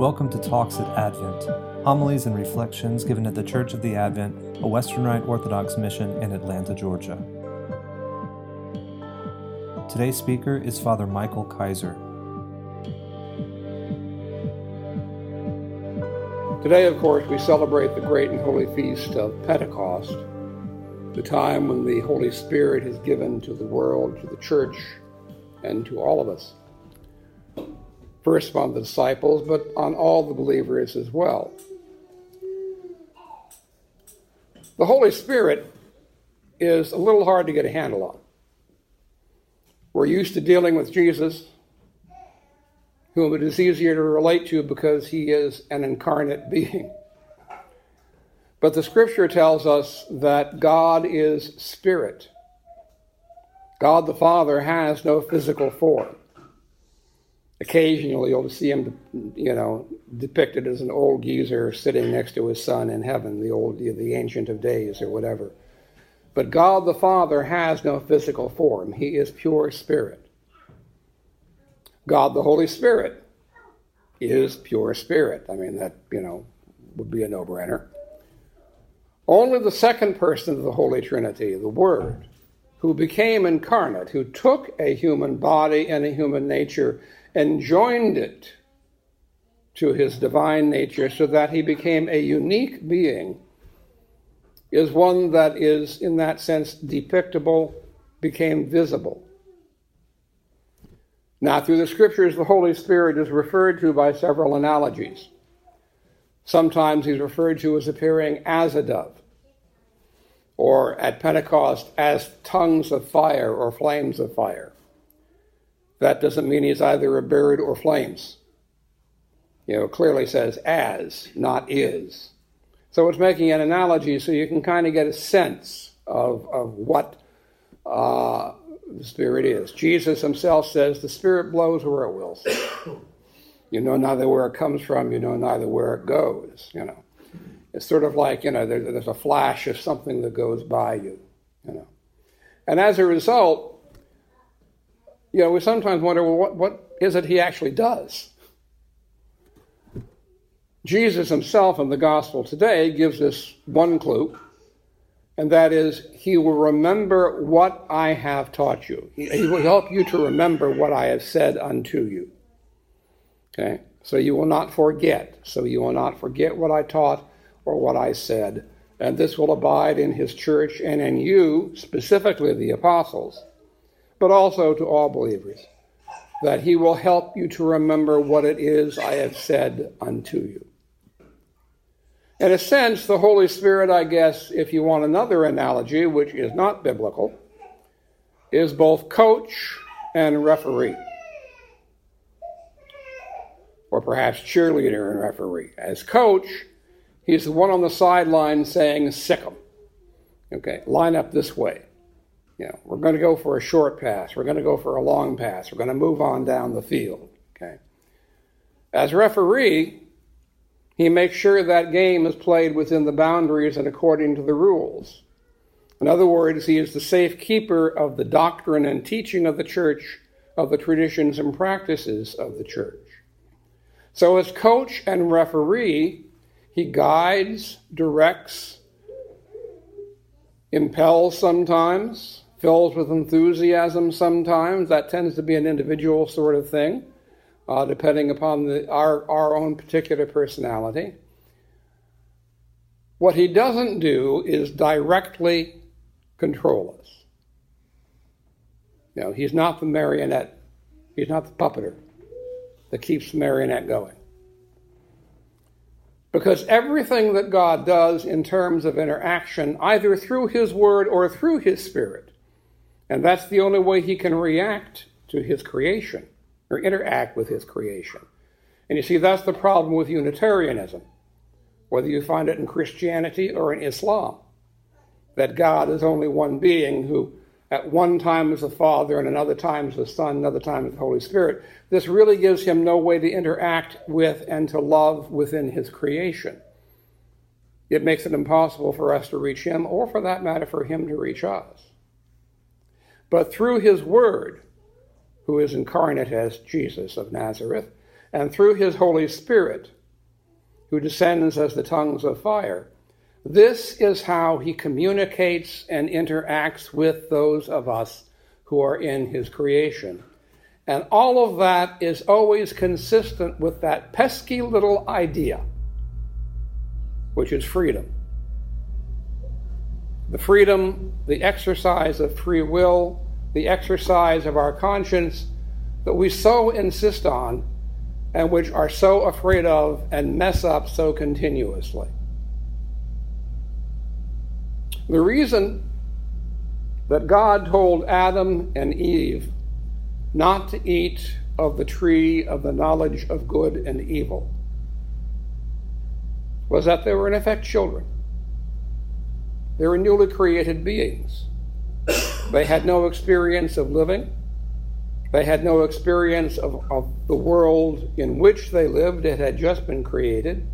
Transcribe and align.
Welcome 0.00 0.30
to 0.30 0.38
Talks 0.38 0.76
at 0.76 0.88
Advent, 0.96 1.44
homilies 1.84 2.24
and 2.24 2.34
reflections 2.34 3.04
given 3.04 3.26
at 3.26 3.34
the 3.34 3.42
Church 3.42 3.74
of 3.74 3.82
the 3.82 3.96
Advent, 3.96 4.34
a 4.62 4.66
Western 4.66 5.04
Rite 5.04 5.26
Orthodox 5.26 5.76
mission 5.76 6.10
in 6.22 6.32
Atlanta, 6.32 6.74
Georgia. 6.74 7.22
Today's 9.90 10.16
speaker 10.16 10.56
is 10.56 10.80
Father 10.80 11.06
Michael 11.06 11.44
Kaiser. 11.44 11.92
Today, 16.62 16.86
of 16.86 16.98
course, 16.98 17.28
we 17.28 17.36
celebrate 17.36 17.94
the 17.94 18.00
great 18.00 18.30
and 18.30 18.40
holy 18.40 18.74
feast 18.74 19.16
of 19.16 19.34
Pentecost, 19.46 20.16
the 21.12 21.22
time 21.22 21.68
when 21.68 21.84
the 21.84 22.00
Holy 22.00 22.30
Spirit 22.30 22.86
is 22.86 22.98
given 23.00 23.38
to 23.42 23.52
the 23.52 23.66
world, 23.66 24.18
to 24.22 24.26
the 24.26 24.40
church, 24.40 24.78
and 25.62 25.84
to 25.84 26.00
all 26.00 26.22
of 26.22 26.30
us. 26.30 26.54
First 28.22 28.54
on 28.54 28.74
the 28.74 28.80
disciples, 28.80 29.46
but 29.46 29.66
on 29.76 29.94
all 29.94 30.26
the 30.26 30.34
believers 30.34 30.96
as 30.96 31.10
well. 31.10 31.52
The 34.78 34.86
Holy 34.86 35.10
Spirit 35.10 35.72
is 36.58 36.92
a 36.92 36.96
little 36.96 37.24
hard 37.24 37.46
to 37.46 37.52
get 37.52 37.64
a 37.64 37.70
handle 37.70 38.02
on. 38.02 38.18
We're 39.92 40.06
used 40.06 40.34
to 40.34 40.40
dealing 40.40 40.74
with 40.74 40.92
Jesus, 40.92 41.46
whom 43.14 43.34
it 43.34 43.42
is 43.42 43.58
easier 43.58 43.94
to 43.94 44.02
relate 44.02 44.46
to 44.48 44.62
because 44.62 45.08
he 45.08 45.30
is 45.30 45.62
an 45.70 45.84
incarnate 45.84 46.50
being. 46.50 46.90
But 48.60 48.74
the 48.74 48.82
scripture 48.82 49.26
tells 49.26 49.66
us 49.66 50.06
that 50.10 50.60
God 50.60 51.06
is 51.06 51.54
spirit. 51.56 52.28
God 53.80 54.06
the 54.06 54.14
Father 54.14 54.60
has 54.60 55.04
no 55.04 55.22
physical 55.22 55.70
form. 55.70 56.16
Occasionally, 57.60 58.30
you'll 58.30 58.48
see 58.48 58.70
him, 58.70 58.98
you 59.36 59.54
know, 59.54 59.86
depicted 60.16 60.66
as 60.66 60.80
an 60.80 60.90
old 60.90 61.22
geezer 61.22 61.72
sitting 61.72 62.10
next 62.10 62.34
to 62.34 62.46
his 62.46 62.62
son 62.62 62.88
in 62.88 63.02
heaven, 63.02 63.42
the 63.42 63.50
old, 63.50 63.78
the 63.78 64.14
ancient 64.14 64.48
of 64.48 64.62
days, 64.62 65.02
or 65.02 65.10
whatever. 65.10 65.50
But 66.32 66.50
God 66.50 66.86
the 66.86 66.94
Father 66.94 67.42
has 67.42 67.84
no 67.84 68.00
physical 68.00 68.48
form. 68.48 68.92
He 68.92 69.16
is 69.16 69.30
pure 69.30 69.70
spirit. 69.70 70.26
God 72.06 72.34
the 72.34 72.42
Holy 72.42 72.66
Spirit 72.66 73.22
is 74.20 74.56
pure 74.56 74.94
spirit. 74.94 75.44
I 75.50 75.54
mean, 75.54 75.76
that, 75.76 75.96
you 76.10 76.22
know, 76.22 76.46
would 76.96 77.10
be 77.10 77.22
a 77.24 77.28
no 77.28 77.44
brainer. 77.44 77.86
Only 79.28 79.58
the 79.58 79.70
second 79.70 80.18
person 80.18 80.56
of 80.56 80.62
the 80.62 80.72
Holy 80.72 81.00
Trinity, 81.00 81.54
the 81.54 81.68
Word, 81.68 82.26
who 82.78 82.94
became 82.94 83.46
incarnate, 83.46 84.08
who 84.08 84.24
took 84.24 84.74
a 84.80 84.94
human 84.94 85.36
body 85.36 85.88
and 85.88 86.04
a 86.04 86.12
human 86.12 86.48
nature 86.48 87.00
and 87.34 87.60
joined 87.60 88.18
it 88.18 88.52
to 89.74 89.92
his 89.92 90.18
divine 90.18 90.68
nature 90.68 91.08
so 91.08 91.26
that 91.26 91.50
he 91.50 91.62
became 91.62 92.08
a 92.08 92.20
unique 92.20 92.86
being, 92.88 93.38
is 94.70 94.90
one 94.90 95.30
that 95.32 95.56
is, 95.56 96.00
in 96.00 96.16
that 96.16 96.40
sense, 96.40 96.74
depictable, 96.74 97.74
became 98.20 98.68
visible. 98.68 99.22
Now, 101.40 101.60
through 101.60 101.78
the 101.78 101.86
scriptures, 101.86 102.36
the 102.36 102.44
Holy 102.44 102.74
Spirit 102.74 103.16
is 103.16 103.30
referred 103.30 103.80
to 103.80 103.92
by 103.92 104.12
several 104.12 104.54
analogies. 104.54 105.28
Sometimes 106.44 107.06
he's 107.06 107.18
referred 107.18 107.60
to 107.60 107.78
as 107.78 107.88
appearing 107.88 108.42
as 108.44 108.74
a 108.74 108.82
dove, 108.82 109.14
or 110.56 111.00
at 111.00 111.20
Pentecost 111.20 111.90
as 111.96 112.30
tongues 112.44 112.92
of 112.92 113.08
fire 113.08 113.54
or 113.54 113.72
flames 113.72 114.20
of 114.20 114.34
fire. 114.34 114.72
That 116.00 116.20
doesn't 116.20 116.48
mean 116.48 116.64
he's 116.64 116.80
either 116.80 117.16
a 117.16 117.22
bird 117.22 117.60
or 117.60 117.76
flames. 117.76 118.38
You 119.66 119.76
know, 119.76 119.88
clearly 119.88 120.26
says 120.26 120.56
as, 120.58 121.28
not 121.34 121.70
is. 121.70 122.30
So 122.90 123.08
it's 123.08 123.18
making 123.18 123.52
an 123.52 123.60
analogy 123.60 124.18
so 124.18 124.32
you 124.32 124.48
can 124.48 124.62
kind 124.62 124.86
of 124.86 124.92
get 124.92 125.06
a 125.06 125.12
sense 125.12 125.92
of, 126.06 126.48
of 126.52 126.74
what 126.74 127.20
uh, 127.86 128.52
the 128.90 129.04
Spirit 129.04 129.44
is. 129.44 129.70
Jesus 129.72 130.20
himself 130.20 130.66
says 130.66 131.00
the 131.00 131.08
Spirit 131.08 131.52
blows 131.52 131.84
where 131.84 132.04
it 132.04 132.12
wills. 132.12 132.44
you 133.70 133.80
know 133.80 133.96
neither 133.96 134.28
where 134.28 134.46
it 134.46 134.54
comes 134.54 134.82
from, 134.82 135.12
you 135.12 135.20
know 135.20 135.36
neither 135.36 135.68
where 135.68 135.94
it 135.94 136.06
goes, 136.06 136.70
you 136.74 136.84
know. 136.84 137.04
It's 137.72 137.86
sort 137.86 138.02
of 138.02 138.16
like, 138.16 138.42
you 138.42 138.50
know, 138.50 138.66
there, 138.66 138.80
there's 138.80 139.06
a 139.06 139.14
flash 139.14 139.68
of 139.68 139.78
something 139.78 140.22
that 140.22 140.34
goes 140.34 140.64
by 140.64 140.94
you, 140.94 141.20
you 141.64 141.74
know. 141.74 141.86
And 142.66 142.80
as 142.80 142.98
a 142.98 143.04
result, 143.04 143.79
you 145.32 145.40
know, 145.40 145.50
we 145.50 145.60
sometimes 145.60 146.02
wonder, 146.02 146.22
well, 146.22 146.36
what, 146.36 146.56
what 146.56 146.96
is 147.00 147.14
it 147.14 147.24
he 147.24 147.40
actually 147.40 147.70
does? 147.70 148.30
Jesus 150.84 151.28
himself 151.28 151.78
in 151.78 151.88
the 151.88 151.96
gospel 151.96 152.42
today 152.42 152.90
gives 152.90 153.20
us 153.20 153.54
one 153.66 153.98
clue 153.98 154.38
and 155.40 155.50
that 155.52 155.72
is, 155.72 156.06
He 156.12 156.36
will 156.36 156.52
remember 156.52 157.42
what 157.42 157.86
I 157.88 158.08
have 158.08 158.52
taught 158.52 158.90
you. 158.90 159.10
He, 159.16 159.26
he 159.30 159.46
will 159.46 159.62
help 159.62 159.90
you 159.90 160.04
to 160.04 160.24
remember 160.24 160.68
what 160.68 160.92
I 160.92 161.06
have 161.06 161.22
said 161.22 161.56
unto 161.56 162.04
you. 162.04 162.30
Okay? 163.58 163.80
So 164.02 164.18
you 164.18 164.36
will 164.36 164.44
not 164.44 164.70
forget. 164.70 165.38
So 165.42 165.64
you 165.64 165.80
will 165.80 165.94
not 165.94 166.20
forget 166.20 166.58
what 166.58 166.70
I 166.70 166.82
taught 166.82 167.26
or 167.64 167.80
what 167.80 167.96
I 167.96 168.12
said. 168.12 168.68
And 168.98 169.16
this 169.16 169.38
will 169.38 169.50
abide 169.50 169.98
in 169.98 170.12
His 170.12 170.34
church 170.34 170.78
and 170.78 171.00
in 171.00 171.16
you, 171.16 171.72
specifically 171.74 172.52
the 172.52 172.72
apostles, 172.72 173.42
but 174.20 174.30
also 174.30 174.74
to 174.74 174.84
all 174.84 175.08
believers, 175.08 175.66
that 176.44 176.62
He 176.62 176.76
will 176.76 176.94
help 176.94 177.36
you 177.36 177.48
to 177.48 177.64
remember 177.64 178.20
what 178.20 178.44
it 178.44 178.60
is 178.60 178.98
I 178.98 179.14
have 179.14 179.36
said 179.36 179.92
unto 180.00 180.38
you. 180.38 180.64
In 182.38 182.52
a 182.52 182.58
sense, 182.58 183.06
the 183.06 183.18
Holy 183.18 183.48
Spirit, 183.48 183.90
I 183.90 184.04
guess, 184.04 184.50
if 184.50 184.72
you 184.72 184.82
want 184.82 185.04
another 185.04 185.44
analogy, 185.44 186.06
which 186.06 186.32
is 186.32 186.54
not 186.54 186.84
biblical, 186.84 187.38
is 188.52 188.72
both 188.72 189.08
coach 189.08 189.78
and 190.14 190.44
referee. 190.44 190.96
Or 193.90 194.00
perhaps 194.00 194.40
cheerleader 194.40 195.10
and 195.10 195.20
referee. 195.20 195.72
As 195.76 196.02
coach, 196.02 196.46
he's 197.26 197.44
the 197.44 197.52
one 197.52 197.70
on 197.70 197.82
the 197.82 197.90
sideline 197.90 198.64
saying, 198.64 199.10
sick 199.10 199.40
'em. 199.44 199.56
Okay, 200.52 200.82
line 200.86 201.16
up 201.16 201.32
this 201.32 201.56
way. 201.56 201.82
You 202.60 202.66
know, 202.66 202.78
we're 202.84 202.98
going 202.98 203.14
to 203.14 203.20
go 203.20 203.36
for 203.36 203.56
a 203.56 203.60
short 203.60 203.98
pass. 203.98 204.36
We're 204.36 204.44
going 204.44 204.58
to 204.58 204.62
go 204.62 204.76
for 204.76 204.96
a 204.96 205.02
long 205.02 205.34
pass. 205.34 205.72
We're 205.72 205.78
going 205.78 205.88
to 205.88 205.94
move 205.94 206.20
on 206.20 206.44
down 206.44 206.74
the 206.74 206.82
field. 206.82 207.30
Okay. 207.56 207.76
As 208.92 209.14
referee, 209.14 210.02
he 210.94 211.08
makes 211.08 211.34
sure 211.34 211.62
that 211.62 211.90
game 211.90 212.26
is 212.26 212.34
played 212.34 212.74
within 212.74 213.06
the 213.06 213.12
boundaries 213.12 213.78
and 213.78 213.88
according 213.88 214.34
to 214.34 214.42
the 214.42 214.52
rules. 214.52 215.22
In 216.02 216.06
other 216.06 216.26
words, 216.26 216.66
he 216.66 216.76
is 216.76 216.92
the 216.92 217.00
safekeeper 217.00 217.88
of 217.88 218.18
the 218.18 218.24
doctrine 218.24 218.84
and 218.84 219.06
teaching 219.06 219.46
of 219.46 219.56
the 219.56 219.64
church, 219.64 220.18
of 220.58 220.68
the 220.68 220.76
traditions 220.76 221.38
and 221.38 221.56
practices 221.56 222.34
of 222.34 222.58
the 222.58 222.64
church. 222.64 222.98
So, 224.12 224.36
as 224.36 224.52
coach 224.52 225.02
and 225.06 225.32
referee, 225.32 226.26
he 226.74 226.84
guides, 226.84 227.78
directs, 227.94 228.80
impels 230.72 231.38
sometimes, 231.38 232.44
fills 232.60 232.94
with 232.94 233.10
enthusiasm 233.10 234.12
sometimes. 234.12 234.88
That 234.88 235.08
tends 235.08 235.34
to 235.36 235.42
be 235.42 235.56
an 235.56 235.66
individual 235.66 236.28
sort 236.28 236.54
of 236.54 236.70
thing 236.70 237.04
uh, 237.70 237.84
depending 237.84 238.30
upon 238.30 238.66
the, 238.66 238.90
our, 238.90 239.28
our 239.30 239.56
own 239.56 239.76
particular 239.76 240.26
personality. 240.26 241.14
What 243.18 243.36
he 243.36 243.46
doesn't 243.48 244.00
do 244.00 244.42
is 244.44 244.70
directly 244.70 245.76
control 246.36 246.98
us. 247.00 247.08
You 249.14 249.22
know, 249.22 249.32
he's 249.32 249.52
not 249.52 249.78
the 249.78 249.86
marionette, 249.86 250.58
he's 251.14 251.28
not 251.28 251.44
the 251.44 251.52
puppeter 251.52 251.94
that 252.90 253.02
keeps 253.02 253.30
the 253.30 253.38
marionette 253.38 253.86
going. 253.86 254.16
Because 256.32 256.64
everything 256.66 257.34
that 257.34 257.50
God 257.50 257.86
does 257.86 258.24
in 258.24 258.42
terms 258.42 258.84
of 258.84 258.98
interaction, 258.98 259.76
either 259.80 260.16
through 260.16 260.48
His 260.48 260.72
Word 260.72 261.06
or 261.08 261.28
through 261.28 261.58
His 261.58 261.84
Spirit, 261.84 262.29
and 263.10 263.22
that's 263.22 263.48
the 263.48 263.60
only 263.60 263.78
way 263.78 264.00
He 264.00 264.16
can 264.16 264.34
react 264.34 265.04
to 265.28 265.42
His 265.42 265.62
creation, 265.62 266.26
or 266.70 266.78
interact 266.78 267.36
with 267.36 267.48
his 267.48 267.64
creation. 267.64 268.20
And 268.88 268.96
you 268.96 269.02
see, 269.02 269.18
that's 269.18 269.42
the 269.42 269.52
problem 269.52 269.94
with 269.94 270.08
Unitarianism, 270.08 271.02
whether 271.88 272.08
you 272.08 272.22
find 272.22 272.48
it 272.48 272.58
in 272.58 272.66
Christianity 272.66 273.50
or 273.50 273.72
in 273.72 273.82
Islam, 273.82 274.36
that 275.34 275.56
God 275.56 275.90
is 275.90 276.02
only 276.02 276.28
one 276.28 276.58
being 276.58 277.06
who 277.06 277.32
at 277.72 277.92
one 277.92 278.18
time 278.18 278.52
is 278.52 278.62
the 278.62 278.70
Father 278.70 279.18
and 279.18 279.28
another 279.28 279.54
time 279.54 279.90
is 279.90 279.96
the 279.96 280.06
Son, 280.06 280.38
another 280.38 280.58
time 280.58 280.86
is 280.86 280.92
the 280.92 280.98
Holy 280.98 281.20
Spirit. 281.20 281.62
This 281.88 282.08
really 282.08 282.36
gives 282.36 282.64
him 282.64 282.82
no 282.82 282.96
way 282.96 283.18
to 283.20 283.30
interact 283.30 283.98
with 284.08 284.44
and 284.48 284.68
to 284.70 284.80
love 284.80 285.30
within 285.30 285.70
his 285.70 285.88
creation. 285.88 286.60
It 287.88 288.02
makes 288.02 288.26
it 288.26 288.32
impossible 288.32 288.92
for 288.92 289.14
us 289.14 289.28
to 289.28 289.38
reach 289.38 289.62
him, 289.62 289.86
or 289.86 290.08
for 290.08 290.20
that 290.20 290.42
matter, 290.42 290.66
for 290.66 290.84
him 290.84 291.06
to 291.06 291.16
reach 291.16 291.44
us. 291.44 291.90
But 293.30 293.52
through 293.52 293.80
his 293.80 294.02
word, 294.02 294.62
who 295.46 295.58
is 295.58 295.72
incarnate 295.72 296.32
as 296.32 296.58
Jesus 296.58 297.16
of 297.16 297.32
Nazareth, 297.32 297.90
and 298.32 298.52
through 298.52 298.74
his 298.74 298.96
Holy 298.96 299.28
Spirit, 299.28 299.90
who 300.90 301.00
descends 301.00 301.56
as 301.56 301.74
the 301.74 301.82
tongues 301.82 302.24
of 302.24 302.42
fire. 302.42 302.88
This 303.44 303.94
is 304.00 304.22
how 304.22 304.58
he 304.58 304.74
communicates 304.74 305.86
and 305.88 306.08
interacts 306.08 306.92
with 306.92 307.30
those 307.30 307.68
of 307.68 307.88
us 307.88 308.24
who 308.64 308.80
are 308.80 308.96
in 308.96 309.30
his 309.30 309.48
creation. 309.48 310.22
And 310.86 311.06
all 311.10 311.48
of 311.48 311.58
that 311.58 312.02
is 312.02 312.22
always 312.22 312.72
consistent 312.72 313.58
with 313.60 313.80
that 313.80 314.12
pesky 314.12 314.60
little 314.62 315.08
idea, 315.08 315.60
which 317.34 317.52
is 317.52 317.64
freedom. 317.64 318.12
The 320.30 320.38
freedom, 320.38 321.12
the 321.26 321.42
exercise 321.42 322.20
of 322.20 322.38
free 322.38 322.62
will, 322.62 323.26
the 323.52 323.68
exercise 323.68 324.46
of 324.46 324.56
our 324.56 324.72
conscience 324.72 325.46
that 326.04 326.14
we 326.14 326.28
so 326.28 326.70
insist 326.70 327.26
on 327.26 327.64
and 328.32 328.50
which 328.50 328.70
are 328.70 328.88
so 328.88 329.22
afraid 329.22 329.66
of 329.66 330.06
and 330.12 330.38
mess 330.38 330.62
up 330.62 330.88
so 330.88 331.12
continuously. 331.12 332.08
The 335.08 335.20
reason 335.20 335.90
that 337.08 337.26
God 337.26 337.66
told 337.66 338.04
Adam 338.04 338.70
and 338.76 338.94
Eve 338.94 339.50
not 340.32 340.68
to 340.68 340.88
eat 340.88 341.36
of 341.58 341.76
the 341.76 341.84
tree 341.84 342.46
of 342.46 342.62
the 342.62 342.72
knowledge 342.72 343.28
of 343.28 343.48
good 343.48 343.74
and 343.74 344.00
evil 344.00 344.48
was 346.68 346.84
that 346.84 347.04
they 347.04 347.12
were, 347.12 347.26
in 347.26 347.34
effect, 347.34 347.64
children. 347.64 348.06
They 349.80 349.88
were 349.88 349.96
newly 349.96 350.26
created 350.26 350.84
beings. 350.84 351.46
They 352.52 352.66
had 352.66 352.84
no 352.84 353.06
experience 353.06 353.78
of 353.78 353.90
living. 353.90 354.30
They 355.32 355.44
had 355.44 355.64
no 355.64 355.84
experience 355.84 356.58
of, 356.58 356.84
of 356.90 357.10
the 357.28 357.34
world 357.34 358.12
in 358.18 358.38
which 358.38 358.72
they 358.72 358.86
lived. 358.86 359.24
It 359.24 359.38
had 359.38 359.56
just 359.56 359.86
been 359.86 360.04
created. 360.04 360.68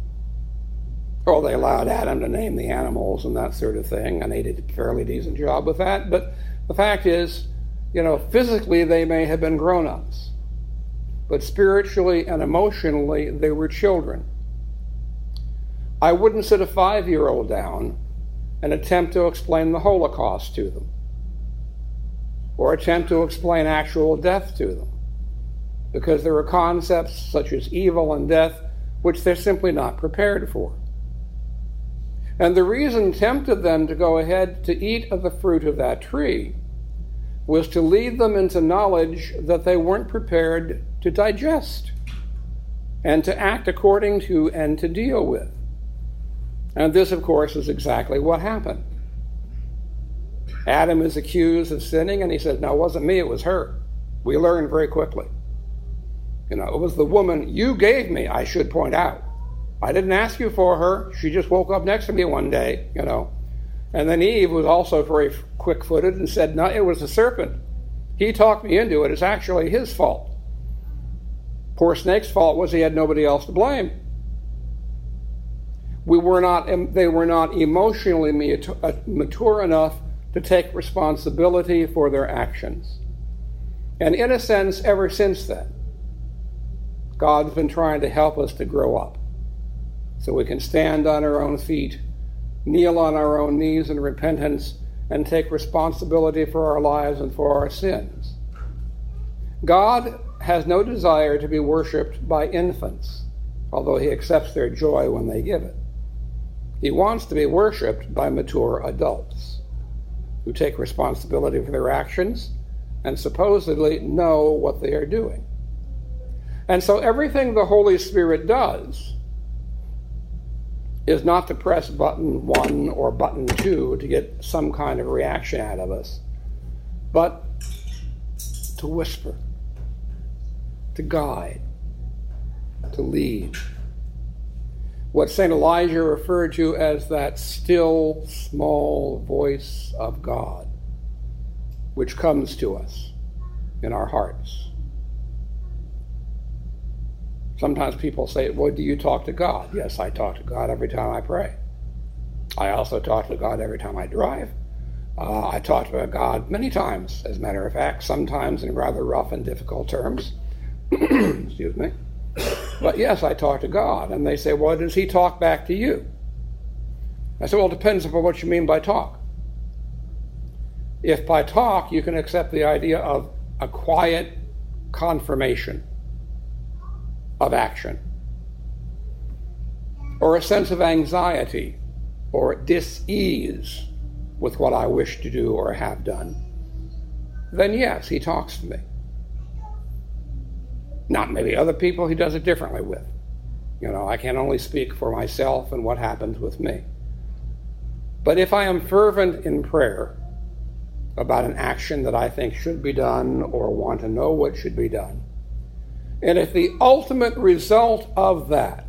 Well, 1.25 1.41
they 1.41 1.53
allowed 1.53 1.87
Adam 1.87 2.19
to 2.19 2.29
name 2.29 2.56
the 2.56 2.69
animals 2.69 3.25
and 3.25 3.37
that 3.37 3.55
sort 3.55 3.76
of 3.76 3.87
thing, 3.87 4.23
and 4.23 4.32
they 4.32 4.43
did 4.43 4.58
a 4.69 4.73
fairly 4.73 5.05
decent 5.05 5.37
job 5.37 5.67
with 5.67 5.79
that. 5.79 6.11
But 6.11 6.35
the 6.67 6.75
fact 6.75 7.06
is, 7.06 7.47
you 7.94 8.03
know, 8.03 8.19
physically 8.19 8.82
they 8.82 9.05
may 9.05 9.26
have 9.26 9.41
been 9.41 9.56
grown 9.56 9.87
ups, 9.87 10.31
but 11.29 11.44
spiritually 11.44 12.26
and 12.26 12.43
emotionally 12.43 13.31
they 13.31 13.53
were 13.53 13.69
children. 13.69 14.25
I 16.03 16.11
wouldn't 16.11 16.44
sit 16.44 16.61
a 16.61 16.67
five 16.67 17.08
year 17.08 17.29
old 17.29 17.49
down 17.49 17.99
and 18.62 18.73
attempt 18.73 19.12
to 19.12 19.26
explain 19.26 19.73
the 19.73 19.81
Holocaust 19.81 20.55
to 20.55 20.70
them 20.70 20.91
or 22.56 22.73
attempt 22.73 23.08
to 23.11 23.23
explain 23.23 23.67
actual 23.67 24.17
death 24.17 24.56
to 24.56 24.67
them. 24.67 24.88
Because 25.93 26.25
there 26.25 26.37
are 26.37 26.44
concepts 26.44 27.19
such 27.31 27.53
as 27.53 27.73
evil 27.73 28.12
and 28.12 28.29
death 28.29 28.61
which 29.03 29.23
they're 29.23 29.37
simply 29.37 29.73
not 29.73 29.99
prepared 29.99 30.50
for. 30.50 30.75
And 32.38 32.56
the 32.56 32.64
reason 32.64 33.12
tempted 33.12 33.62
them 33.62 33.87
to 33.87 33.94
go 33.94 34.19
ahead 34.19 34.64
to 34.64 34.85
eat 34.85 35.11
of 35.11 35.23
the 35.23 35.31
fruit 35.31 35.64
of 35.64 35.76
that 35.76 36.03
tree 36.03 36.55
was 37.47 37.69
to 37.69 37.81
lead 37.81 38.19
them 38.19 38.37
into 38.37 38.61
knowledge 38.61 39.32
that 39.38 39.64
they 39.64 39.76
weren't 39.76 40.08
prepared 40.08 40.85
to 41.00 41.11
digest 41.11 41.93
and 43.05 43.25
to 43.25 43.38
act 43.38 43.69
according 43.69 44.20
to 44.20 44.50
and 44.50 44.79
to 44.79 44.88
deal 44.88 45.25
with. 45.25 45.56
And 46.76 46.93
this, 46.93 47.11
of 47.11 47.23
course, 47.23 47.56
is 47.56 47.70
exactly 47.70 48.19
what 48.19 48.40
happened. 48.40 48.84
Adam 50.67 51.00
is 51.00 51.17
accused 51.17 51.73
of 51.73 51.82
sinning, 51.82 52.23
and 52.23 52.31
he 52.31 52.38
says, 52.38 52.61
No, 52.61 52.75
it 52.75 52.78
wasn't 52.78 53.06
me, 53.06 53.19
it 53.19 53.26
was 53.26 53.43
her. 53.43 53.81
We 54.25 54.37
learn 54.37 54.69
very 54.69 54.87
quickly. 54.87 55.26
You 56.50 56.56
know, 56.56 56.69
it 56.69 56.78
was 56.78 56.94
the 56.94 57.05
woman 57.05 57.49
you 57.49 57.76
gave 57.76 58.11
me, 58.11 58.28
I 58.28 58.44
should 58.44 58.70
point 58.70 58.94
out. 58.94 59.23
I 59.82 59.93
didn't 59.93 60.12
ask 60.12 60.38
you 60.38 60.50
for 60.50 60.76
her. 60.78 61.12
She 61.14 61.31
just 61.31 61.50
woke 61.50 61.70
up 61.70 61.84
next 61.84 62.06
to 62.06 62.12
me 62.12 62.25
one 62.25 62.50
day, 62.50 62.88
you 62.94 63.02
know. 63.02 63.32
And 63.93 64.08
then 64.08 64.22
Eve 64.22 64.50
was 64.50 64.67
also 64.67 65.02
very 65.02 65.34
quick 65.58 65.84
footed 65.84 66.14
and 66.14 66.29
said, 66.29 66.56
No, 66.56 66.67
it 66.67 66.84
was 66.84 67.00
the 67.00 67.08
serpent. 67.08 67.61
He 68.17 68.32
talked 68.32 68.64
me 68.64 68.79
into 68.79 69.05
it. 69.05 69.11
It's 69.11 69.22
actually 69.22 69.70
his 69.70 69.94
fault. 69.94 70.31
Poor 71.76 71.94
snake's 71.94 72.31
fault 72.31 72.56
was 72.56 72.72
he 72.72 72.81
had 72.81 72.94
nobody 72.94 73.25
else 73.25 73.46
to 73.46 73.52
blame. 73.52 73.93
We 76.06 76.19
were 76.19 76.41
not, 76.41 76.67
they 76.94 77.08
were 77.08 77.26
not 77.26 77.53
emotionally 77.55 78.62
uh, 78.82 78.93
mature 79.06 79.61
enough 79.61 79.97
to 80.35 80.41
take 80.41 80.73
responsibility 80.73 81.85
for 81.85 82.08
their 82.08 82.29
actions. 82.29 83.00
And 84.00 84.14
in 84.14 84.31
a 84.31 84.38
sense, 84.38 84.81
ever 84.82 85.11
since 85.11 85.47
then, 85.47 85.73
God's 87.19 87.55
been 87.55 87.69
trying 87.69 88.03
to 88.03 88.08
help 88.08 88.38
us 88.38 88.53
to 88.55 88.64
grow 88.64 88.97
up 88.97 89.19
so 90.19 90.32
we 90.32 90.44
can 90.44 90.61
stand 90.61 91.06
on 91.06 91.25
our 91.25 91.43
own 91.43 91.58
feet, 91.58 91.99
kneel 92.64 92.99
on 92.99 93.14
our 93.14 93.41
own 93.41 93.58
knees 93.58 93.91
in 93.91 93.99
repentance, 93.99 94.75
and 95.11 95.26
take 95.26 95.50
responsibility 95.50 96.44
for 96.44 96.73
our 96.73 96.81
lives 96.81 97.20
and 97.20 97.35
for 97.35 97.55
our 97.58 97.70
sins. 97.70 98.35
God 99.64 100.20
has 100.41 100.67
no 100.67 100.82
desire 100.82 101.38
to 101.38 101.49
be 101.49 101.58
worshiped 101.58 102.29
by 102.29 102.47
infants, 102.47 103.23
although 103.73 103.97
he 103.97 104.11
accepts 104.11 104.53
their 104.53 104.70
joy 104.70 105.11
when 105.11 105.26
they 105.26 105.43
give 105.43 105.62
it. 105.62 105.75
He 106.81 106.90
wants 106.90 107.25
to 107.26 107.34
be 107.34 107.46
worshiped 107.46 108.12
by 108.14 108.31
mature 108.31 108.82
adults 108.84 109.61
who 110.44 110.52
take 110.52 110.78
responsibility 110.78 111.64
for 111.64 111.70
their 111.70 111.90
actions 111.90 112.50
and 113.05 113.19
supposedly 113.19 113.99
know 114.00 114.50
what 114.50 114.81
they 114.81 114.93
are 114.93 115.06
doing. 115.06 115.44
And 116.69 116.82
so 116.82 116.99
everything 116.99 117.55
the 117.55 117.67
Holy 117.67 117.99
Spirit 117.99 118.46
does 118.46 119.14
is 121.06 121.25
not 121.25 121.46
to 121.46 121.55
press 121.55 121.88
button 121.88 122.46
one 122.46 122.88
or 122.88 123.12
button 123.12 123.46
two 123.46 123.96
to 123.99 124.08
get 124.08 124.34
some 124.40 124.72
kind 124.72 124.99
of 124.99 125.06
reaction 125.06 125.61
out 125.61 125.79
of 125.79 125.93
us, 125.93 126.20
but 127.12 127.44
to 128.79 128.87
whisper, 128.88 129.37
to 130.96 131.03
guide, 131.03 131.62
to 132.93 133.03
lead 133.03 133.56
what 135.17 135.31
St. 135.31 135.51
Elijah 135.51 136.03
referred 136.03 136.53
to 136.53 136.77
as 136.77 137.08
that 137.08 137.39
still 137.39 138.27
small 138.29 139.20
voice 139.20 139.94
of 139.99 140.20
God, 140.20 140.69
which 141.94 142.19
comes 142.19 142.55
to 142.58 142.77
us 142.77 143.15
in 143.82 143.94
our 143.94 144.05
hearts. 144.05 144.73
Sometimes 147.56 147.96
people 147.96 148.27
say, 148.27 148.51
Well, 148.51 148.70
do 148.70 148.82
you 148.82 148.94
talk 148.94 149.25
to 149.25 149.32
God? 149.32 149.75
Yes, 149.75 149.99
I 149.99 150.11
talk 150.11 150.37
to 150.37 150.43
God 150.43 150.69
every 150.69 150.91
time 150.91 151.15
I 151.15 151.23
pray. 151.23 151.55
I 152.58 152.69
also 152.69 153.01
talk 153.01 153.29
to 153.29 153.39
God 153.39 153.58
every 153.58 153.79
time 153.79 153.96
I 153.96 154.06
drive. 154.06 154.51
Uh, 155.17 155.49
I 155.49 155.61
talk 155.61 155.91
to 155.93 156.06
God 156.08 156.51
many 156.51 156.69
times, 156.69 157.23
as 157.25 157.39
a 157.39 157.41
matter 157.41 157.67
of 157.67 157.73
fact, 157.73 158.03
sometimes 158.03 158.63
in 158.63 158.75
rather 158.75 159.03
rough 159.03 159.32
and 159.32 159.46
difficult 159.46 159.89
terms. 159.89 160.35
Excuse 160.93 161.75
me. 161.75 161.93
But 162.80 162.98
yes, 162.98 163.22
I 163.22 163.34
talk 163.34 163.60
to 163.62 163.68
God. 163.68 164.10
And 164.10 164.26
they 164.26 164.36
say, 164.36 164.52
well, 164.52 164.76
does 164.76 164.94
he 164.94 165.06
talk 165.06 165.40
back 165.40 165.66
to 165.66 165.74
you? 165.74 166.06
I 167.40 167.46
said, 167.46 167.56
well, 167.56 167.66
it 167.66 167.70
depends 167.70 168.04
upon 168.04 168.22
what 168.22 168.42
you 168.42 168.48
mean 168.48 168.66
by 168.66 168.80
talk. 168.80 169.20
If 171.02 171.26
by 171.26 171.42
talk 171.42 171.92
you 171.92 172.02
can 172.02 172.16
accept 172.16 172.50
the 172.50 172.64
idea 172.64 172.98
of 172.98 173.30
a 173.60 173.68
quiet 173.68 174.38
confirmation 174.92 175.84
of 177.40 177.52
action, 177.52 177.98
or 180.20 180.36
a 180.36 180.42
sense 180.42 180.70
of 180.70 180.80
anxiety 180.80 181.76
or 182.32 182.54
dis-ease 182.54 183.84
with 184.38 184.58
what 184.58 184.72
I 184.72 184.86
wish 184.86 185.20
to 185.20 185.30
do 185.30 185.52
or 185.52 185.72
have 185.74 186.04
done, 186.04 186.34
then 187.52 187.74
yes, 187.74 188.08
he 188.08 188.18
talks 188.18 188.56
to 188.58 188.66
me. 188.66 188.76
Not 191.08 191.32
maybe 191.32 191.55
other 191.55 191.72
people 191.72 192.08
he 192.08 192.15
does 192.15 192.34
it 192.34 192.44
differently 192.44 192.82
with. 192.82 193.06
You 193.81 193.89
know, 193.89 194.08
I 194.08 194.17
can 194.17 194.36
only 194.36 194.58
speak 194.58 194.94
for 194.94 195.13
myself 195.13 195.72
and 195.72 195.84
what 195.84 195.98
happens 195.98 196.39
with 196.39 196.58
me. 196.58 196.82
But 198.25 198.39
if 198.39 198.53
I 198.53 198.65
am 198.65 198.81
fervent 198.81 199.44
in 199.44 199.63
prayer 199.63 200.17
about 201.17 201.44
an 201.44 201.55
action 201.55 202.03
that 202.03 202.15
I 202.15 202.29
think 202.29 202.55
should 202.55 202.82
be 202.82 202.93
done 202.93 203.43
or 203.43 203.75
want 203.75 204.01
to 204.01 204.08
know 204.08 204.32
what 204.32 204.56
should 204.56 204.75
be 204.75 204.89
done, 204.89 205.22
and 206.22 206.39
if 206.39 206.53
the 206.53 206.75
ultimate 206.81 207.36
result 207.36 208.10
of 208.17 208.48
that 208.48 208.89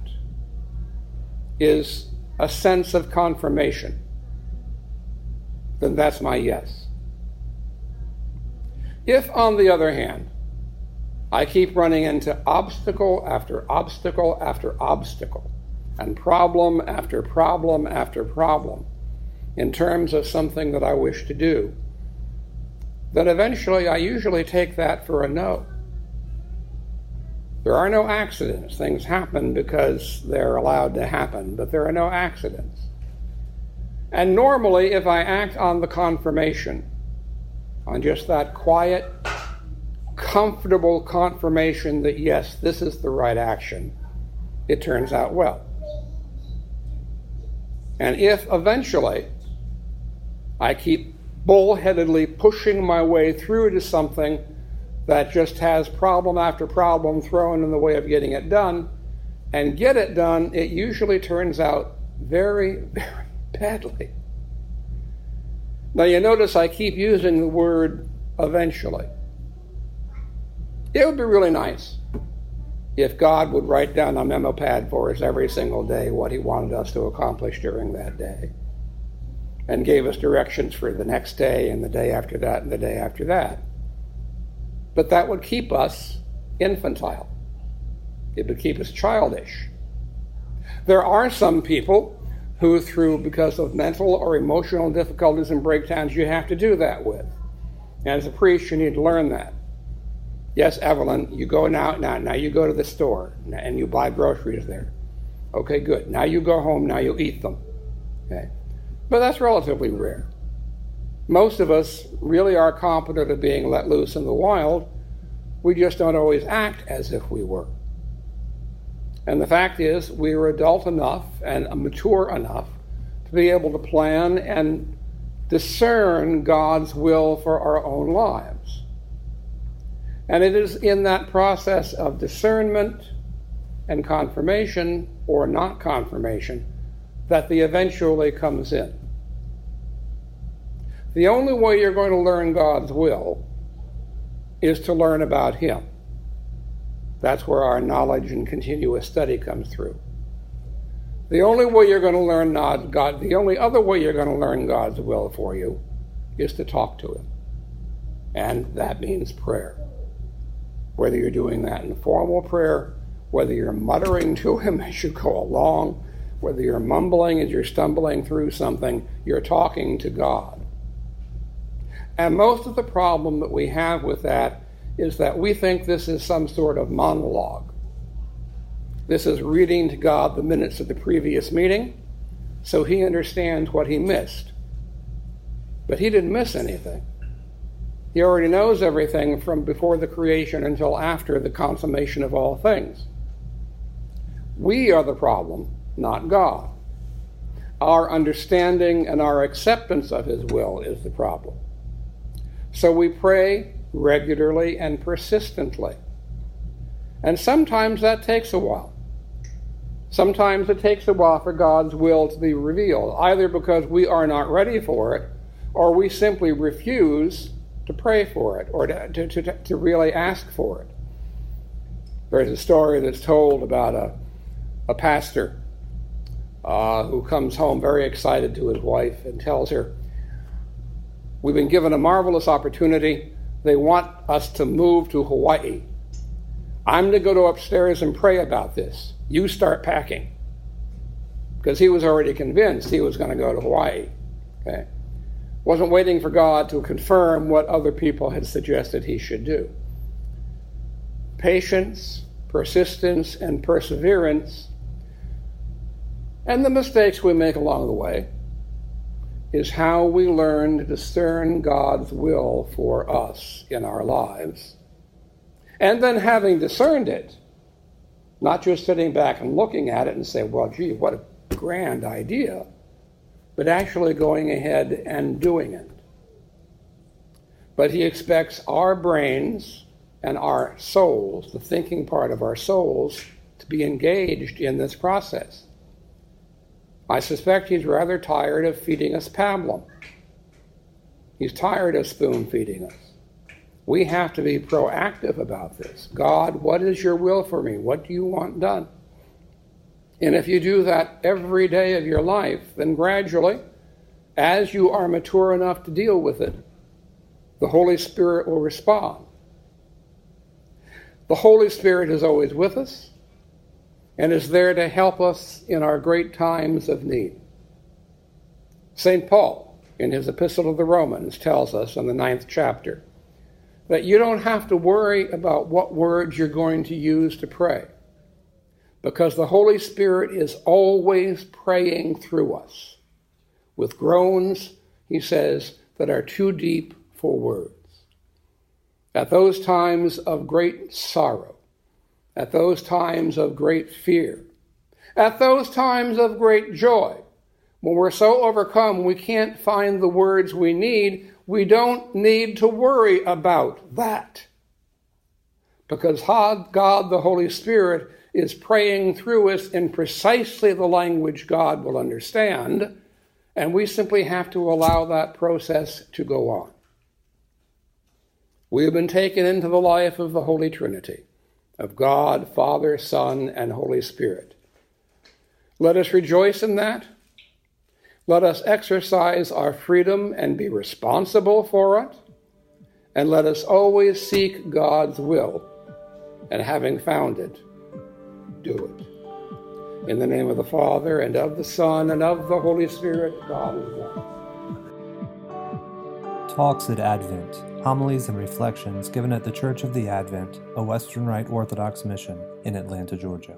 is 1.59 2.09
a 2.39 2.47
sense 2.47 2.93
of 2.93 3.11
confirmation, 3.11 4.03
then 5.79 5.95
that's 5.95 6.21
my 6.21 6.35
yes. 6.35 6.87
If, 9.05 9.29
on 9.31 9.57
the 9.57 9.69
other 9.69 9.91
hand, 9.91 10.29
I 11.31 11.45
keep 11.45 11.75
running 11.75 12.03
into 12.03 12.41
obstacle 12.45 13.23
after 13.27 13.69
obstacle 13.69 14.37
after 14.41 14.81
obstacle, 14.81 15.51
and 15.99 16.15
problem 16.15 16.81
after 16.87 17.21
problem 17.21 17.85
after 17.85 18.23
problem 18.23 18.85
in 19.57 19.71
terms 19.71 20.13
of 20.13 20.25
something 20.25 20.71
that 20.71 20.83
I 20.83 20.93
wish 20.93 21.25
to 21.25 21.33
do. 21.33 21.75
Then 23.13 23.27
eventually 23.27 23.87
I 23.87 23.97
usually 23.97 24.43
take 24.43 24.75
that 24.75 25.05
for 25.05 25.23
a 25.23 25.27
no. 25.27 25.65
There 27.63 27.75
are 27.75 27.89
no 27.89 28.07
accidents. 28.07 28.77
Things 28.77 29.03
happen 29.03 29.53
because 29.53 30.21
they're 30.23 30.55
allowed 30.55 30.93
to 30.93 31.05
happen, 31.05 31.57
but 31.57 31.71
there 31.71 31.85
are 31.85 31.91
no 31.91 32.09
accidents. 32.09 32.83
And 34.11 34.35
normally, 34.35 34.93
if 34.93 35.05
I 35.05 35.21
act 35.21 35.57
on 35.57 35.81
the 35.81 35.87
confirmation, 35.87 36.89
on 37.85 38.01
just 38.01 38.27
that 38.27 38.53
quiet, 38.53 39.11
comfortable 40.27 40.99
confirmation 41.01 42.03
that 42.03 42.19
yes, 42.19 42.55
this 42.55 42.81
is 42.81 43.01
the 43.01 43.09
right 43.09 43.37
action, 43.37 43.97
it 44.67 44.81
turns 44.81 45.13
out 45.13 45.33
well. 45.33 45.65
And 47.97 48.19
if 48.19 48.45
eventually 48.51 49.27
I 50.59 50.73
keep 50.73 51.15
bullheadedly 51.45 52.37
pushing 52.37 52.85
my 52.85 53.01
way 53.01 53.31
through 53.31 53.69
to 53.71 53.79
something 53.79 54.39
that 55.07 55.31
just 55.31 55.59
has 55.59 55.87
problem 55.87 56.37
after 56.37 56.67
problem 56.67 57.21
thrown 57.21 57.63
in 57.63 57.71
the 57.71 57.77
way 57.77 57.95
of 57.95 58.05
getting 58.05 58.33
it 58.33 58.49
done, 58.49 58.89
and 59.53 59.77
get 59.77 59.95
it 59.95 60.13
done, 60.13 60.53
it 60.53 60.71
usually 60.71 61.21
turns 61.21 61.57
out 61.57 61.95
very, 62.21 62.81
very 62.91 63.27
badly. 63.53 64.11
Now, 65.93 66.03
you 66.03 66.19
notice 66.19 66.57
I 66.57 66.67
keep 66.67 66.95
using 66.95 67.39
the 67.39 67.47
word 67.47 68.09
eventually. 68.37 69.07
It 70.97 71.05
would 71.05 71.17
be 71.17 71.23
really 71.25 71.51
nice 71.51 71.97
if 72.95 73.19
God 73.19 73.51
would 73.51 73.67
write 73.67 73.93
down 73.93 74.17
a 74.17 74.25
memo 74.25 74.51
pad 74.51 74.89
for 74.89 75.11
us 75.11 75.21
every 75.21 75.47
single 75.47 75.83
day 75.83 76.09
what 76.09 76.31
He 76.31 76.39
wanted 76.39 76.73
us 76.73 76.91
to 76.93 77.01
accomplish 77.01 77.61
during 77.61 77.93
that 77.93 78.17
day 78.17 78.49
and 79.67 79.85
gave 79.85 80.07
us 80.07 80.17
directions 80.17 80.73
for 80.73 80.91
the 80.91 81.05
next 81.05 81.37
day 81.37 81.69
and 81.69 81.83
the 81.83 81.89
day 81.89 82.09
after 82.09 82.39
that 82.39 82.63
and 82.63 82.71
the 82.71 82.79
day 82.79 82.95
after 82.95 83.25
that. 83.25 83.59
But 84.95 85.11
that 85.11 85.27
would 85.29 85.43
keep 85.43 85.71
us 85.71 86.17
infantile, 86.59 87.29
it 88.35 88.47
would 88.47 88.57
keep 88.57 88.79
us 88.79 88.91
childish. 88.91 89.67
There 90.87 91.05
are 91.05 91.29
some 91.29 91.61
people 91.61 92.19
who, 92.59 92.81
through 92.81 93.19
because 93.19 93.59
of 93.59 93.75
mental 93.75 94.15
or 94.15 94.35
emotional 94.35 94.89
difficulties 94.89 95.51
and 95.51 95.61
breakdowns, 95.61 96.15
you 96.15 96.25
have 96.25 96.47
to 96.47 96.55
do 96.55 96.75
that 96.77 97.05
with. 97.05 97.27
And 97.99 98.15
as 98.15 98.25
a 98.25 98.31
priest, 98.31 98.71
you 98.71 98.77
need 98.77 98.95
to 98.95 99.01
learn 99.03 99.29
that. 99.29 99.53
Yes, 100.57 100.79
Evelyn, 100.79 101.31
you 101.31 101.45
go 101.45 101.67
now, 101.67 101.97
now, 101.97 102.17
now 102.17 102.33
you 102.33 102.49
go 102.49 102.65
to 102.65 102.73
the 102.73 102.83
store 102.83 103.37
and 103.53 103.77
you 103.77 103.85
buy 103.85 104.09
groceries 104.09 104.65
there. 104.65 104.91
Okay, 105.53 105.79
good. 105.79 106.09
Now 106.09 106.23
you 106.23 106.41
go 106.41 106.59
home, 106.61 106.87
now 106.87 106.97
you 106.97 107.15
eat 107.19 107.43
them. 107.43 107.59
Okay. 108.25 108.49
But 109.07 109.19
that's 109.19 109.39
relatively 109.39 109.91
rare. 109.91 110.31
Most 111.27 111.59
of 111.59 111.69
us 111.69 112.07
really 112.21 112.55
are 112.55 112.73
competent 112.73 113.29
at 113.29 113.39
being 113.39 113.69
let 113.69 113.87
loose 113.87 114.15
in 114.15 114.25
the 114.25 114.33
wild. 114.33 114.89
We 115.61 115.75
just 115.75 115.99
don't 115.99 116.15
always 116.15 116.43
act 116.45 116.87
as 116.87 117.11
if 117.13 117.29
we 117.29 117.43
were. 117.43 117.67
And 119.27 119.39
the 119.39 119.45
fact 119.45 119.79
is, 119.79 120.09
we 120.09 120.33
are 120.33 120.47
adult 120.47 120.87
enough 120.87 121.25
and 121.45 121.67
mature 121.83 122.31
enough 122.35 122.67
to 123.27 123.31
be 123.31 123.51
able 123.51 123.71
to 123.73 123.77
plan 123.77 124.39
and 124.39 124.97
discern 125.49 126.43
God's 126.43 126.95
will 126.95 127.37
for 127.37 127.59
our 127.59 127.85
own 127.85 128.09
lives. 128.09 128.76
And 130.29 130.43
it 130.43 130.55
is 130.55 130.75
in 130.77 131.03
that 131.03 131.29
process 131.29 131.93
of 131.93 132.19
discernment 132.19 133.11
and 133.87 134.03
confirmation, 134.03 135.07
or 135.27 135.47
not 135.47 135.79
confirmation, 135.79 136.65
that 137.29 137.47
the 137.47 137.61
eventually 137.61 138.31
comes 138.31 138.73
in. 138.73 138.93
The 141.13 141.27
only 141.27 141.53
way 141.53 141.79
you're 141.79 141.93
going 141.93 142.11
to 142.11 142.17
learn 142.17 142.53
God's 142.53 142.91
will 142.91 143.45
is 144.61 144.81
to 144.81 144.93
learn 144.93 145.21
about 145.21 145.55
Him. 145.55 145.87
That's 147.21 147.47
where 147.47 147.63
our 147.63 147.79
knowledge 147.79 148.31
and 148.31 148.45
continuous 148.45 149.07
study 149.07 149.37
comes 149.37 149.69
through. 149.69 149.97
The 151.29 151.41
only 151.41 151.65
way 151.65 151.87
you're 151.87 151.99
going 151.99 152.13
to 152.13 152.19
learn 152.19 152.53
God, 152.53 153.19
the 153.19 153.35
only 153.35 153.57
other 153.57 153.81
way 153.81 154.01
you're 154.01 154.13
going 154.13 154.29
to 154.29 154.35
learn 154.35 154.67
God's 154.67 154.99
will 154.99 155.29
for 155.29 155.55
you 155.55 155.81
is 156.37 156.53
to 156.53 156.65
talk 156.65 156.99
to 156.99 157.13
Him. 157.13 157.27
And 158.35 158.75
that 158.75 158.99
means 158.99 159.31
prayer. 159.31 159.86
Whether 160.97 161.15
you're 161.15 161.31
doing 161.31 161.61
that 161.61 161.85
in 161.85 161.95
formal 161.95 162.41
prayer, 162.41 162.93
whether 163.31 163.53
you're 163.53 163.71
muttering 163.71 164.35
to 164.35 164.57
Him 164.57 164.81
as 164.81 165.01
you 165.01 165.11
go 165.11 165.37
along, 165.37 166.03
whether 166.41 166.61
you're 166.61 166.79
mumbling 166.79 167.39
as 167.39 167.49
you're 167.49 167.63
stumbling 167.63 168.25
through 168.25 168.51
something, 168.51 169.07
you're 169.25 169.39
talking 169.39 169.97
to 169.99 170.09
God. 170.09 170.65
And 172.17 172.35
most 172.35 172.67
of 172.67 172.75
the 172.75 172.83
problem 172.83 173.39
that 173.39 173.51
we 173.51 173.67
have 173.67 174.03
with 174.03 174.23
that 174.23 174.63
is 174.97 175.17
that 175.17 175.37
we 175.37 175.53
think 175.53 175.85
this 175.85 176.09
is 176.09 176.21
some 176.21 176.49
sort 176.49 176.77
of 176.77 176.89
monologue. 176.89 177.71
This 179.07 179.25
is 179.25 179.41
reading 179.41 179.87
to 179.89 179.95
God 179.95 180.35
the 180.35 180.43
minutes 180.43 180.81
of 180.81 180.89
the 180.89 180.95
previous 180.95 181.51
meeting 181.51 182.03
so 182.67 182.83
he 182.83 183.05
understands 183.05 183.71
what 183.71 183.87
he 183.87 183.97
missed. 183.97 184.51
But 185.87 185.99
he 185.99 186.09
didn't 186.09 186.33
miss 186.33 186.53
anything. 186.53 187.05
He 188.17 188.23
already 188.23 188.47
knows 188.47 188.81
everything 188.81 189.39
from 189.39 189.63
before 189.63 189.95
the 189.95 190.07
creation 190.07 190.63
until 190.63 190.97
after 190.97 191.39
the 191.39 191.51
consummation 191.51 192.23
of 192.23 192.33
all 192.33 192.55
things. 192.57 193.05
We 194.57 194.91
are 194.91 195.03
the 195.03 195.13
problem, 195.13 195.69
not 195.97 196.27
God. 196.27 196.71
Our 197.79 198.09
understanding 198.09 199.07
and 199.07 199.21
our 199.21 199.43
acceptance 199.43 200.11
of 200.11 200.25
his 200.25 200.43
will 200.45 200.79
is 200.79 201.03
the 201.03 201.11
problem. 201.11 201.59
So 202.71 202.91
we 202.91 203.09
pray 203.09 203.75
regularly 203.93 204.79
and 204.79 204.99
persistently. 204.99 205.93
And 207.21 207.39
sometimes 207.39 208.01
that 208.01 208.23
takes 208.23 208.51
a 208.51 208.57
while. 208.57 208.93
Sometimes 210.09 210.71
it 210.71 210.79
takes 210.79 211.07
a 211.07 211.13
while 211.13 211.39
for 211.39 211.53
God's 211.53 211.93
will 211.93 212.27
to 212.29 212.39
be 212.39 212.55
revealed, 212.55 213.15
either 213.19 213.47
because 213.47 213.85
we 213.85 214.07
are 214.07 214.25
not 214.25 214.49
ready 214.49 214.79
for 214.79 215.15
it 215.15 215.29
or 215.75 215.93
we 215.93 216.09
simply 216.09 216.51
refuse 216.51 217.51
to 217.87 217.93
pray 217.93 218.25
for 218.25 218.59
it 218.59 218.67
or 218.71 218.85
to, 218.85 219.09
to, 219.09 219.27
to, 219.27 219.57
to 219.63 219.75
really 219.75 220.13
ask 220.13 220.49
for 220.51 220.81
it. 220.81 220.89
There's 222.29 222.49
a 222.49 222.57
story 222.57 222.99
that's 222.99 223.21
told 223.21 223.63
about 223.63 223.95
a, 223.95 224.13
a 224.89 224.93
pastor 224.93 225.61
uh, 226.63 227.05
who 227.05 227.23
comes 227.23 227.55
home 227.55 227.79
very 227.79 228.05
excited 228.05 228.53
to 228.55 228.67
his 228.67 228.83
wife 228.83 229.25
and 229.25 229.39
tells 229.39 229.69
her, 229.69 229.95
We've 231.41 231.55
been 231.55 231.69
given 231.69 231.93
a 231.93 231.97
marvelous 231.97 232.47
opportunity 232.47 233.31
they 233.63 233.75
want 233.75 234.11
us 234.29 234.51
to 234.53 234.65
move 234.65 235.09
to 235.09 235.23
Hawaii. 235.23 235.81
I'm 236.85 237.09
going 237.09 237.23
to 237.23 237.33
go 237.33 237.47
upstairs 237.47 238.01
and 238.01 238.15
pray 238.15 238.39
about 238.39 238.75
this. 238.75 239.13
You 239.29 239.47
start 239.47 239.83
packing. 239.83 240.33
Because 241.57 241.79
he 241.79 241.89
was 241.89 242.03
already 242.03 242.33
convinced 242.33 242.89
he 242.89 243.01
was 243.01 243.17
going 243.17 243.29
to 243.29 243.35
go 243.35 243.53
to 243.53 243.59
Hawaii. 243.59 244.09
Okay? 244.61 244.87
Wasn't 245.67 245.89
waiting 245.89 246.21
for 246.21 246.29
God 246.29 246.69
to 246.69 246.81
confirm 246.81 247.49
what 247.49 247.65
other 247.65 247.91
people 247.91 248.29
had 248.29 248.47
suggested 248.47 249.03
he 249.03 249.17
should 249.17 249.43
do. 249.43 249.69
Patience, 251.39 252.23
persistence, 252.47 253.35
and 253.35 253.61
perseverance, 253.61 254.69
and 256.45 256.63
the 256.63 256.69
mistakes 256.69 257.21
we 257.21 257.33
make 257.33 257.57
along 257.57 257.87
the 257.87 257.91
way 257.91 258.29
is 259.51 259.71
how 259.71 260.05
we 260.05 260.25
learn 260.25 260.77
to 260.77 260.85
discern 260.85 261.59
God's 261.59 262.13
will 262.13 262.71
for 262.73 263.09
us 263.13 263.65
in 263.69 263.83
our 263.83 264.05
lives. 264.05 264.77
And 265.81 266.01
then 266.01 266.15
having 266.15 266.59
discerned 266.59 267.09
it, 267.09 267.35
not 268.39 268.61
just 268.61 268.85
sitting 268.85 269.11
back 269.11 269.41
and 269.41 269.57
looking 269.57 269.89
at 269.89 270.07
it 270.07 270.15
and 270.15 270.25
say, 270.25 270.43
well, 270.43 270.69
gee, 270.69 270.93
what 270.93 271.13
a 271.13 271.55
grand 271.55 272.05
idea, 272.05 272.65
but 273.57 273.67
actually 273.67 274.13
going 274.13 274.51
ahead 274.51 275.03
and 275.05 275.41
doing 275.41 275.73
it. 275.73 275.89
But 277.75 277.91
he 277.91 278.03
expects 278.03 278.63
our 278.67 278.95
brains 278.95 279.85
and 280.23 280.37
our 280.37 280.75
souls, 280.77 281.51
the 281.51 281.59
thinking 281.59 282.05
part 282.05 282.31
of 282.31 282.41
our 282.41 282.55
souls, 282.55 283.25
to 283.59 283.65
be 283.65 283.83
engaged 283.83 284.61
in 284.61 284.77
this 284.77 284.95
process. 284.95 285.63
I 287.09 287.19
suspect 287.19 287.69
he's 287.69 287.85
rather 287.85 288.19
tired 288.19 288.65
of 288.65 288.79
feeding 288.79 289.15
us 289.15 289.27
pablum. 289.27 289.83
He's 291.39 291.53
tired 291.53 291.95
of 291.95 292.07
spoon 292.07 292.47
feeding 292.47 292.85
us. 292.85 292.95
We 293.85 294.05
have 294.05 294.33
to 294.33 294.41
be 294.41 294.59
proactive 294.59 295.37
about 295.37 295.77
this. 295.77 296.09
God, 296.13 296.55
what 296.55 296.81
is 296.81 297.03
your 297.03 297.15
will 297.15 297.43
for 297.43 297.63
me? 297.63 297.77
What 297.77 298.05
do 298.05 298.13
you 298.13 298.25
want 298.25 298.59
done? 298.59 298.87
And 300.19 300.35
if 300.35 300.47
you 300.47 300.59
do 300.59 300.83
that 300.83 301.19
every 301.23 301.67
day 301.67 301.93
of 301.97 302.05
your 302.05 302.21
life, 302.21 302.75
then 302.75 302.95
gradually, 302.95 303.59
as 304.35 304.73
you 304.73 304.89
are 304.89 305.07
mature 305.07 305.53
enough 305.53 305.83
to 305.83 305.91
deal 305.91 306.19
with 306.19 306.41
it, 306.41 306.55
the 307.59 307.67
Holy 307.67 307.97
Spirit 307.97 308.47
will 308.47 308.59
respond. 308.59 309.25
The 311.27 311.35
Holy 311.35 311.69
Spirit 311.69 312.09
is 312.09 312.23
always 312.23 312.53
with 312.53 312.77
us 312.77 313.11
and 314.17 314.33
is 314.33 314.49
there 314.49 314.73
to 314.73 314.87
help 314.87 315.21
us 315.21 315.63
in 315.67 315.83
our 315.83 315.99
great 315.99 316.33
times 316.33 316.89
of 316.89 317.03
need. 317.03 317.39
St. 318.95 319.29
Paul, 319.29 319.79
in 319.99 320.11
his 320.11 320.27
Epistle 320.27 320.71
to 320.71 320.77
the 320.77 320.83
Romans, 320.83 321.37
tells 321.37 321.75
us 321.75 321.95
in 321.95 322.07
the 322.07 322.13
ninth 322.13 322.45
chapter 322.47 323.03
that 323.87 324.03
you 324.03 324.17
don't 324.17 324.41
have 324.41 324.67
to 324.67 324.77
worry 324.77 325.29
about 325.29 325.67
what 325.67 325.93
words 325.93 326.37
you're 326.37 326.47
going 326.47 326.83
to 326.85 326.95
use 326.95 327.37
to 327.37 327.47
pray 327.47 327.85
because 329.01 329.35
the 329.35 329.47
Holy 329.47 329.79
Spirit 329.79 330.31
is 330.31 330.55
always 330.65 331.43
praying 331.43 332.19
through 332.19 332.53
us 332.53 332.97
with 333.75 333.97
groans, 333.97 334.73
he 335.07 335.19
says, 335.19 335.79
that 335.97 336.09
are 336.09 336.21
too 336.21 336.51
deep 336.51 336.93
for 337.15 337.37
words. 337.37 337.71
At 339.15 339.29
those 339.29 339.59
times 339.59 340.17
of 340.19 340.47
great 340.47 340.93
sorrow, 340.93 341.55
at 342.35 342.51
those 342.51 342.81
times 342.81 343.37
of 343.37 343.55
great 343.55 343.89
fear, 343.91 344.43
at 345.15 345.39
those 345.39 345.69
times 345.69 346.19
of 346.19 346.37
great 346.37 346.73
joy, 346.73 347.17
when 347.81 347.95
we're 347.95 348.11
so 348.11 348.43
overcome 348.43 349.03
we 349.03 349.15
can't 349.15 349.59
find 349.59 350.01
the 350.01 350.07
words 350.07 350.53
we 350.53 350.73
need, 350.73 351.31
we 351.45 351.65
don't 351.65 352.13
need 352.13 352.57
to 352.57 352.67
worry 352.67 353.23
about 353.23 353.95
that. 353.95 354.47
Because 355.87 356.21
God, 356.21 357.09
the 357.09 357.21
Holy 357.21 357.49
Spirit, 357.49 358.11
is 358.33 358.53
praying 358.53 359.15
through 359.15 359.49
us 359.49 359.69
in 359.69 359.89
precisely 359.89 360.73
the 360.73 360.85
language 360.87 361.47
God 361.47 361.83
will 361.83 361.97
understand, 361.97 363.01
and 363.55 363.73
we 363.73 363.85
simply 363.85 364.23
have 364.23 364.49
to 364.51 364.71
allow 364.71 365.05
that 365.05 365.33
process 365.33 366.03
to 366.13 366.23
go 366.23 366.49
on. 366.49 366.71
We 368.69 368.83
have 368.83 368.93
been 368.93 369.07
taken 369.07 369.45
into 369.45 369.69
the 369.69 369.81
life 369.81 370.19
of 370.19 370.33
the 370.33 370.43
Holy 370.43 370.69
Trinity, 370.69 371.23
of 371.79 371.95
God, 371.95 372.53
Father, 372.53 372.97
Son, 372.97 373.49
and 373.49 373.71
Holy 373.71 374.01
Spirit. 374.01 374.55
Let 375.79 375.95
us 375.95 376.13
rejoice 376.13 376.63
in 376.63 376.75
that 376.75 377.05
let 378.29 378.43
us 378.43 378.61
exercise 378.65 379.53
our 379.53 379.71
freedom 379.71 380.35
and 380.37 380.57
be 380.57 380.67
responsible 380.67 381.63
for 381.63 382.03
it. 382.03 382.15
And 383.15 383.29
let 383.29 383.45
us 383.45 383.63
always 383.63 384.21
seek 384.21 384.69
God's 384.69 385.17
will. 385.17 385.65
And 386.51 386.61
having 386.61 386.99
found 386.99 387.39
it, 387.39 387.57
do 388.67 388.85
it. 388.85 390.09
In 390.09 390.19
the 390.19 390.27
name 390.27 390.49
of 390.49 390.57
the 390.57 390.63
Father, 390.63 391.19
and 391.21 391.35
of 391.35 391.57
the 391.57 391.63
Son, 391.63 392.11
and 392.11 392.23
of 392.23 392.47
the 392.47 392.59
Holy 392.59 392.87
Spirit, 392.87 393.33
God 393.47 393.77
is 393.77 393.93
one. 393.93 394.37
Talks 396.49 396.89
at 396.89 396.99
Advent, 396.99 397.55
homilies 397.83 398.29
and 398.29 398.37
reflections 398.37 399.09
given 399.09 399.31
at 399.31 399.43
the 399.43 399.51
Church 399.51 399.83
of 399.83 399.93
the 399.93 400.07
Advent, 400.07 400.61
a 400.75 400.83
Western 400.83 401.25
Rite 401.25 401.49
Orthodox 401.49 402.05
mission 402.05 402.39
in 402.63 402.75
Atlanta, 402.75 403.15
Georgia. 403.15 403.57